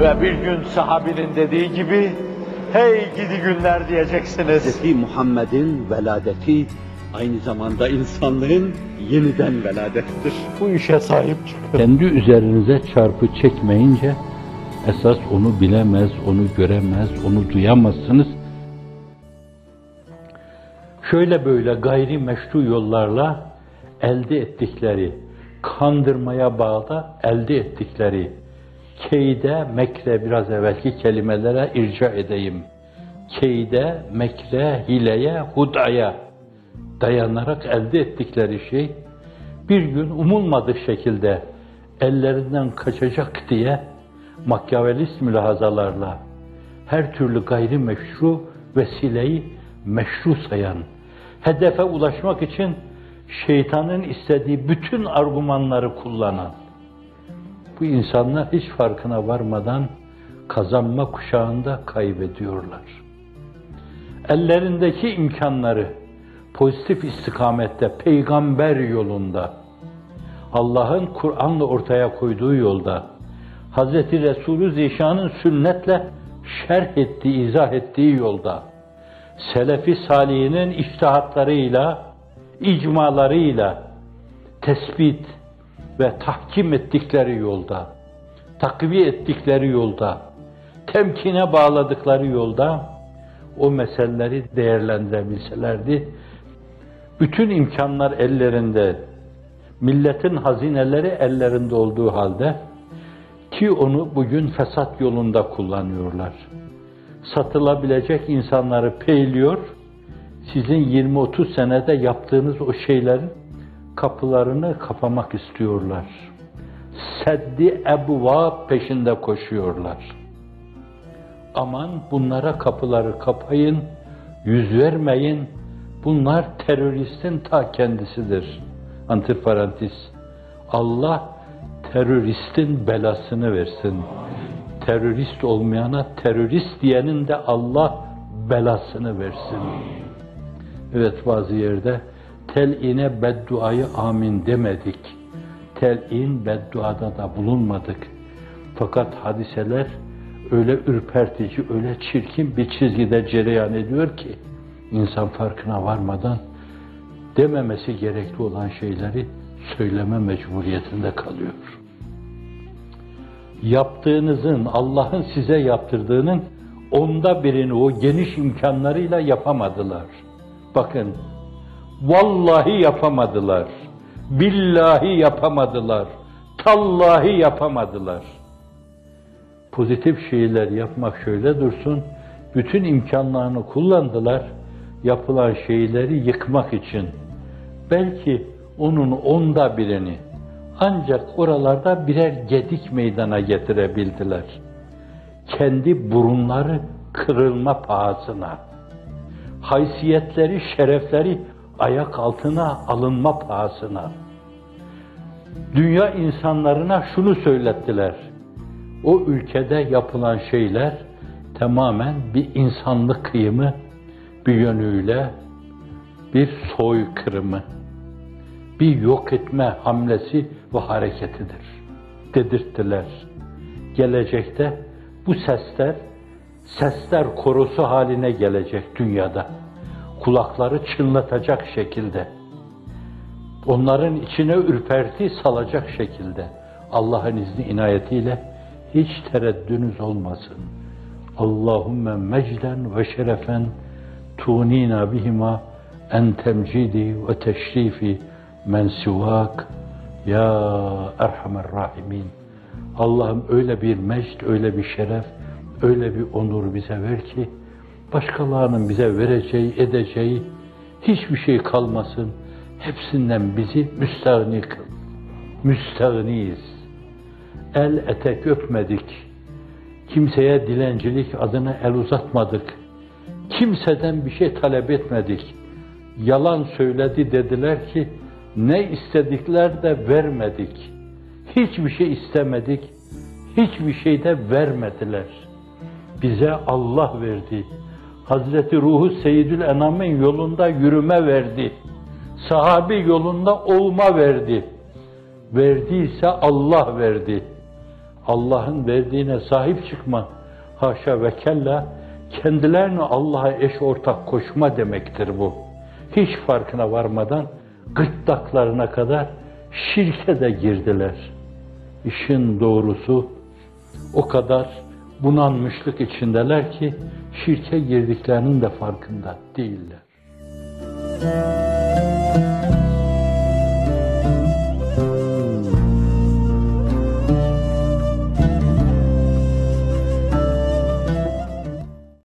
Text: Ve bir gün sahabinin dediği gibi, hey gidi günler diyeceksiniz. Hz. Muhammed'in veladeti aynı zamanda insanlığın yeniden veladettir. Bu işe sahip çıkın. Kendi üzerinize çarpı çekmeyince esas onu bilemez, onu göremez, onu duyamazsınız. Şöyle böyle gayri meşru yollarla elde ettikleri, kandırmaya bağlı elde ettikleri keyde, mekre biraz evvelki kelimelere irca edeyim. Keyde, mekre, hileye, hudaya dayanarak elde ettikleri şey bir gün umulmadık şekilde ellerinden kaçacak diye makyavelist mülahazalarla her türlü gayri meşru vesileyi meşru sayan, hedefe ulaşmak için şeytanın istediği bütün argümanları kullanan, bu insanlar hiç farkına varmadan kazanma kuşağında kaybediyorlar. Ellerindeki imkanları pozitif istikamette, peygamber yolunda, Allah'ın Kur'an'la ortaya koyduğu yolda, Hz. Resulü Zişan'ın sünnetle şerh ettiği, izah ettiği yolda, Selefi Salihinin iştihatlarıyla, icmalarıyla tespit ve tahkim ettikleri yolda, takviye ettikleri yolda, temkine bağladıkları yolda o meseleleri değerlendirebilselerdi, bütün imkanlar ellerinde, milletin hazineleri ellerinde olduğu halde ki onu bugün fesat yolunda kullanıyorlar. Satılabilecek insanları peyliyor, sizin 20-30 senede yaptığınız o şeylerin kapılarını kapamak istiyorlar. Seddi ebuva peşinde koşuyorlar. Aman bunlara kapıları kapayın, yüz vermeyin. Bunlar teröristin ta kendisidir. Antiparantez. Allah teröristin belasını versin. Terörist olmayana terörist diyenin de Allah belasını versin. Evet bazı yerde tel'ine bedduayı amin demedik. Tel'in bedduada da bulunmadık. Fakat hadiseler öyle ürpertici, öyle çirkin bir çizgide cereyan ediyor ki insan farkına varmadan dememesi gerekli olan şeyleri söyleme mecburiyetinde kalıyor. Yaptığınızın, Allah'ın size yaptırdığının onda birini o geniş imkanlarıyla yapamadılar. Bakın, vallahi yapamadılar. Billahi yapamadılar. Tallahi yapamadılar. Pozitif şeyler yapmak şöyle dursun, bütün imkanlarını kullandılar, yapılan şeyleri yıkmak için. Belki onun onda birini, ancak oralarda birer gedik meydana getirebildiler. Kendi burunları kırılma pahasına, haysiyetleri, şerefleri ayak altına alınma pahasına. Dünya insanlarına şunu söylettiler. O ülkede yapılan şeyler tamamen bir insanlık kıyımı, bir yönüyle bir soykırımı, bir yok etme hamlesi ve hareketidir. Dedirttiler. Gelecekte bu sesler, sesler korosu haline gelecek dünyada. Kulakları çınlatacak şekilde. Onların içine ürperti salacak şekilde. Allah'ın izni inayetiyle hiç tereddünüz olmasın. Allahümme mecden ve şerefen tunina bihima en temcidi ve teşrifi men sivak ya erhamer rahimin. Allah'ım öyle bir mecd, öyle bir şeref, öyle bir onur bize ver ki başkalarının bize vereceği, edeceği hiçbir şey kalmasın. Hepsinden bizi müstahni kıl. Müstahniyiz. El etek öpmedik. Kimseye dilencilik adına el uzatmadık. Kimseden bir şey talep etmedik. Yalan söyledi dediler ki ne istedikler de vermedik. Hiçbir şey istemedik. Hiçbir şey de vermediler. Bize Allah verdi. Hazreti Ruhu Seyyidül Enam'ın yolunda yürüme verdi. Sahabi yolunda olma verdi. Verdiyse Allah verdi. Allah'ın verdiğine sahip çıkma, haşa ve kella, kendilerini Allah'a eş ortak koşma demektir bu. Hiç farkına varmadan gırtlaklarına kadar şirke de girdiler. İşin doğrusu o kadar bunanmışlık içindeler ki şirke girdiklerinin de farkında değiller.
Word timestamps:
Ve 0.00 0.20
bir 0.22 0.32
gün 0.32 0.62
sahabinin 0.62 1.36
dediği 1.36 1.72
gibi, 1.72 2.12
hey 2.72 3.00
gidi 3.16 3.42
günler 3.44 3.88
diyeceksiniz. 3.88 4.82
Hz. 4.82 4.94
Muhammed'in 4.94 5.90
veladeti 5.90 6.66
aynı 7.14 7.40
zamanda 7.40 7.88
insanlığın 7.88 8.74
yeniden 9.10 9.64
veladettir. 9.64 10.32
Bu 10.60 10.68
işe 10.68 11.00
sahip 11.00 11.36
çıkın. 11.46 11.78
Kendi 11.78 12.04
üzerinize 12.04 12.80
çarpı 12.94 13.26
çekmeyince 13.42 14.14
esas 14.86 15.18
onu 15.32 15.60
bilemez, 15.60 16.10
onu 16.28 16.42
göremez, 16.56 17.08
onu 17.26 17.50
duyamazsınız. 17.52 18.26
Şöyle 21.10 21.44
böyle 21.44 21.74
gayri 21.74 22.18
meşru 22.18 22.62
yollarla 22.62 23.50
elde 24.02 24.38
ettikleri, 24.38 25.14
kandırmaya 25.62 26.58
bağlı 26.58 27.04
elde 27.22 27.56
ettikleri 27.56 28.43
keyde, 28.96 29.64
mekre 29.74 30.24
biraz 30.24 30.50
evvelki 30.50 30.96
kelimelere 30.96 31.70
irca 31.74 32.08
edeyim. 32.08 32.62
Keyde, 33.28 34.02
mekre, 34.12 34.84
hileye, 34.88 35.40
hudaya 35.40 36.14
dayanarak 37.00 37.66
elde 37.66 38.00
ettikleri 38.00 38.60
şey 38.70 38.90
bir 39.68 39.82
gün 39.82 40.10
umulmadık 40.10 40.78
şekilde 40.86 41.42
ellerinden 42.00 42.70
kaçacak 42.70 43.42
diye 43.50 43.80
makyavelist 44.46 45.20
mülahazalarla 45.20 46.18
her 46.86 47.14
türlü 47.14 47.44
gayri 47.44 47.78
meşru 47.78 48.42
vesileyi 48.76 49.44
meşru 49.84 50.36
sayan, 50.48 50.76
hedefe 51.40 51.82
ulaşmak 51.82 52.42
için 52.42 52.76
şeytanın 53.46 54.02
istediği 54.02 54.68
bütün 54.68 55.04
argümanları 55.04 55.94
kullanan, 55.94 56.50
bu 57.80 57.84
insanlar 57.84 58.52
hiç 58.52 58.68
farkına 58.68 59.26
varmadan 59.26 59.88
kazanma 60.48 61.10
kuşağında 61.10 61.80
kaybediyorlar. 61.86 63.04
Ellerindeki 64.28 65.14
imkanları 65.14 65.88
pozitif 66.54 67.04
istikamette, 67.04 67.98
peygamber 67.98 68.76
yolunda, 68.76 69.52
Allah'ın 70.52 71.06
Kur'an'la 71.06 71.64
ortaya 71.64 72.14
koyduğu 72.14 72.54
yolda, 72.54 73.06
Hz. 73.76 73.94
Resulü 74.12 74.72
Zişan'ın 74.72 75.28
sünnetle 75.42 76.10
şerh 76.66 76.98
ettiği, 76.98 77.48
izah 77.48 77.72
ettiği 77.72 78.16
yolda, 78.16 78.62
Selefi 79.54 79.96
Salihinin 79.96 80.70
iştihatlarıyla, 80.70 82.04
icmalarıyla 82.60 83.82
tespit 84.60 85.26
ve 86.00 86.12
tahkim 86.18 86.72
ettikleri 86.72 87.36
yolda, 87.36 87.86
takviye 88.58 89.06
ettikleri 89.06 89.68
yolda, 89.68 90.22
temkine 90.86 91.52
bağladıkları 91.52 92.26
yolda 92.26 92.86
o 93.58 93.70
meseleleri 93.70 94.44
değerlendirebilselerdi, 94.56 96.08
bütün 97.20 97.50
imkanlar 97.50 98.12
ellerinde, 98.12 98.96
milletin 99.80 100.36
hazineleri 100.36 101.06
ellerinde 101.06 101.74
olduğu 101.74 102.12
halde 102.12 102.56
ki 103.50 103.70
onu 103.70 104.14
bugün 104.14 104.46
fesat 104.46 105.00
yolunda 105.00 105.42
kullanıyorlar. 105.42 106.32
Satılabilecek 107.34 108.28
insanları 108.28 108.98
peyliyor, 108.98 109.58
sizin 110.52 110.84
20-30 110.84 111.54
senede 111.54 111.92
yaptığınız 111.92 112.60
o 112.60 112.72
şeylerin 112.72 113.30
kapılarını 113.96 114.78
kapamak 114.78 115.34
istiyorlar. 115.34 116.04
Seddi 117.24 117.82
ebuva 117.86 118.66
peşinde 118.66 119.20
koşuyorlar. 119.20 119.98
Aman 121.54 121.90
bunlara 122.10 122.58
kapıları 122.58 123.18
kapayın, 123.18 123.78
yüz 124.44 124.78
vermeyin. 124.78 125.48
Bunlar 126.04 126.58
teröristin 126.58 127.38
ta 127.38 127.72
kendisidir. 127.72 128.60
Antiparantez. 129.08 129.92
Allah 130.72 131.28
teröristin 131.92 132.86
belasını 132.86 133.52
versin. 133.52 134.02
Terörist 134.86 135.44
olmayana 135.44 136.06
terörist 136.22 136.82
diyenin 136.82 137.28
de 137.28 137.36
Allah 137.36 138.04
belasını 138.50 139.18
versin. 139.18 139.58
Evet 140.94 141.26
bazı 141.26 141.54
yerde 141.54 142.00
tel'ine 142.54 143.22
bedduayı 143.22 143.86
amin 143.96 144.46
demedik. 144.46 144.98
Tel'in 145.74 146.46
bedduada 146.46 147.16
da 147.16 147.36
bulunmadık. 147.36 147.96
Fakat 148.74 149.14
hadiseler 149.14 149.86
öyle 150.50 150.72
ürpertici, 150.86 151.66
öyle 151.70 151.96
çirkin 152.12 152.56
bir 152.56 152.70
çizgide 152.70 153.28
cereyan 153.28 153.74
ediyor 153.74 154.16
ki 154.16 154.28
insan 154.90 155.28
farkına 155.28 155.84
varmadan 155.84 156.38
dememesi 157.36 157.96
gerekli 157.96 158.42
olan 158.42 158.68
şeyleri 158.80 159.26
söyleme 159.78 160.18
mecburiyetinde 160.18 161.10
kalıyor. 161.10 161.52
Yaptığınızın, 163.62 164.64
Allah'ın 164.64 165.24
size 165.34 165.56
yaptırdığının 165.56 166.42
onda 166.90 167.44
birini 167.44 167.72
o 167.72 168.00
geniş 168.00 168.38
imkanlarıyla 168.38 169.20
yapamadılar. 169.20 170.04
Bakın, 170.74 171.14
vallahi 172.02 172.82
yapamadılar. 172.82 173.66
Billahi 174.30 175.18
yapamadılar. 175.18 176.08
Tallahi 176.64 177.38
yapamadılar. 177.38 178.22
Pozitif 179.72 180.30
şeyler 180.30 180.70
yapmak 180.70 181.16
şöyle 181.24 181.60
dursun, 181.60 182.02
bütün 182.54 182.84
imkanlarını 182.84 183.66
kullandılar, 183.66 184.42
yapılan 185.04 185.54
şeyleri 185.66 186.26
yıkmak 186.26 186.72
için. 186.72 187.08
Belki 187.90 188.46
onun 188.78 189.10
onda 189.10 189.76
birini, 189.76 190.16
ancak 190.80 191.38
oralarda 191.38 192.06
birer 192.06 192.32
gedik 192.48 192.92
meydana 192.92 193.40
getirebildiler. 193.40 194.44
Kendi 195.58 196.12
burunları 196.12 196.80
kırılma 197.12 197.82
pahasına, 197.82 198.58
haysiyetleri, 199.60 200.62
şerefleri 200.76 201.38
ayak 201.78 202.18
altına 202.18 202.78
alınma 202.88 203.38
pahasına. 203.38 204.12
Dünya 205.74 206.10
insanlarına 206.10 207.04
şunu 207.14 207.34
söylettiler. 207.34 208.14
O 209.04 209.20
ülkede 209.20 209.74
yapılan 209.74 210.40
şeyler 210.50 210.98
tamamen 211.58 212.14
bir 212.34 212.54
insanlık 212.54 213.24
kıyımı, 213.24 213.74
bir 214.46 214.54
yönüyle 214.54 215.30
bir 216.34 216.48
soykırımı, 216.76 217.62
bir 218.80 219.00
yok 219.00 219.32
etme 219.32 219.76
hamlesi 219.82 220.50
ve 220.74 220.78
hareketidir. 220.78 221.84
Dedirttiler. 222.34 223.04
Gelecekte 223.96 224.78
bu 225.26 225.34
sesler, 225.34 225.96
sesler 226.64 227.34
korosu 227.36 227.82
haline 227.82 228.30
gelecek 228.30 228.98
dünyada. 228.98 229.46
Kulakları 230.24 230.80
çınlatacak 230.96 231.66
şekilde. 231.74 232.28
Onların 233.66 234.16
içine 234.16 234.54
ürperti 234.54 235.30
salacak 235.42 235.90
şekilde. 235.96 236.46
Allah'ın 236.92 237.36
izni 237.36 237.64
inayetiyle 237.64 238.42
hiç 238.94 239.08
tereddünüz 239.32 240.00
olmasın. 240.00 240.56
Allahümme 241.38 242.16
mecden 242.16 242.96
ve 242.96 243.04
şerefen 243.04 243.66
tunina 244.38 245.12
bihima 245.12 245.62
en 246.12 246.32
temcidi 246.32 247.28
ve 247.28 247.38
teşrifi 247.38 248.20
men 248.66 248.90
sivak 249.04 249.68
ya 250.26 250.42
erhamer 251.18 251.72
rahimin. 251.72 252.26
Allah'ım 252.98 253.44
öyle 253.48 253.82
bir 253.82 253.98
mecd, 253.98 254.42
öyle 254.46 254.76
bir 254.76 254.84
şeref, 254.96 255.24
öyle 255.82 256.14
bir 256.14 256.32
onur 256.32 256.74
bize 256.74 257.02
ver 257.02 257.20
ki 257.24 257.48
başkalarının 258.14 258.88
bize 258.88 259.18
vereceği, 259.18 259.74
edeceği 259.76 260.42
hiçbir 261.02 261.36
şey 261.36 261.58
kalmasın. 261.58 262.32
Hepsinden 262.78 263.56
bizi 263.56 263.88
müstahni 263.98 264.60
kıl. 264.60 264.82
Müstahniyiz. 265.64 266.74
El 267.74 267.96
etek 267.96 268.46
öpmedik. 268.46 269.04
Kimseye 270.08 270.66
dilencilik 270.66 271.26
adına 271.38 271.76
el 271.84 271.94
uzatmadık. 271.94 272.74
Kimseden 273.50 274.26
bir 274.26 274.30
şey 274.30 274.54
talep 274.54 274.90
etmedik. 274.90 275.54
Yalan 276.18 276.66
söyledi 276.76 277.32
dediler 277.32 277.78
ki 277.92 278.08
ne 278.56 278.90
istedikler 278.90 279.82
de 279.82 280.08
vermedik. 280.08 280.92
Hiçbir 281.56 281.90
şey 281.90 282.12
istemedik. 282.12 282.80
Hiçbir 283.56 283.94
şey 283.94 284.24
de 284.24 284.50
vermediler. 284.50 285.26
Bize 286.22 286.52
Allah 286.52 287.20
verdi. 287.20 287.64
Hazreti 288.24 288.76
Ruhu 288.76 289.10
Seyyidül 289.10 289.60
Enam'ın 289.60 290.04
yolunda 290.04 290.68
yürüme 290.68 291.26
verdi. 291.26 291.72
Sahabi 292.48 293.00
yolunda 293.00 293.64
olma 293.64 294.16
verdi. 294.16 294.64
Verdiyse 295.52 296.26
Allah 296.26 296.98
verdi. 296.98 297.44
Allah'ın 298.26 298.86
verdiğine 298.86 299.40
sahip 299.40 299.86
çıkma, 299.90 300.28
haşa 300.76 301.22
ve 301.22 301.36
kella, 301.36 301.86
kendilerini 302.42 303.02
Allah'a 303.02 303.52
eş 303.52 303.82
ortak 303.82 304.26
koşma 304.26 304.76
demektir 304.76 305.38
bu. 305.38 305.54
Hiç 306.16 306.36
farkına 306.46 306.92
varmadan 306.92 307.46
gırtlaklarına 307.94 308.90
kadar 308.90 309.26
şirke 309.70 310.40
de 310.40 310.50
girdiler. 310.50 311.14
İşin 312.04 312.60
doğrusu 312.60 313.26
o 314.14 314.28
kadar 314.28 314.68
bunanmışlık 315.20 316.00
içindeler 316.00 316.72
ki 316.72 316.94
şirke 317.44 317.78
girdiklerinin 317.78 318.62
de 318.62 318.70
farkında 318.70 319.38
değiller. 319.56 319.98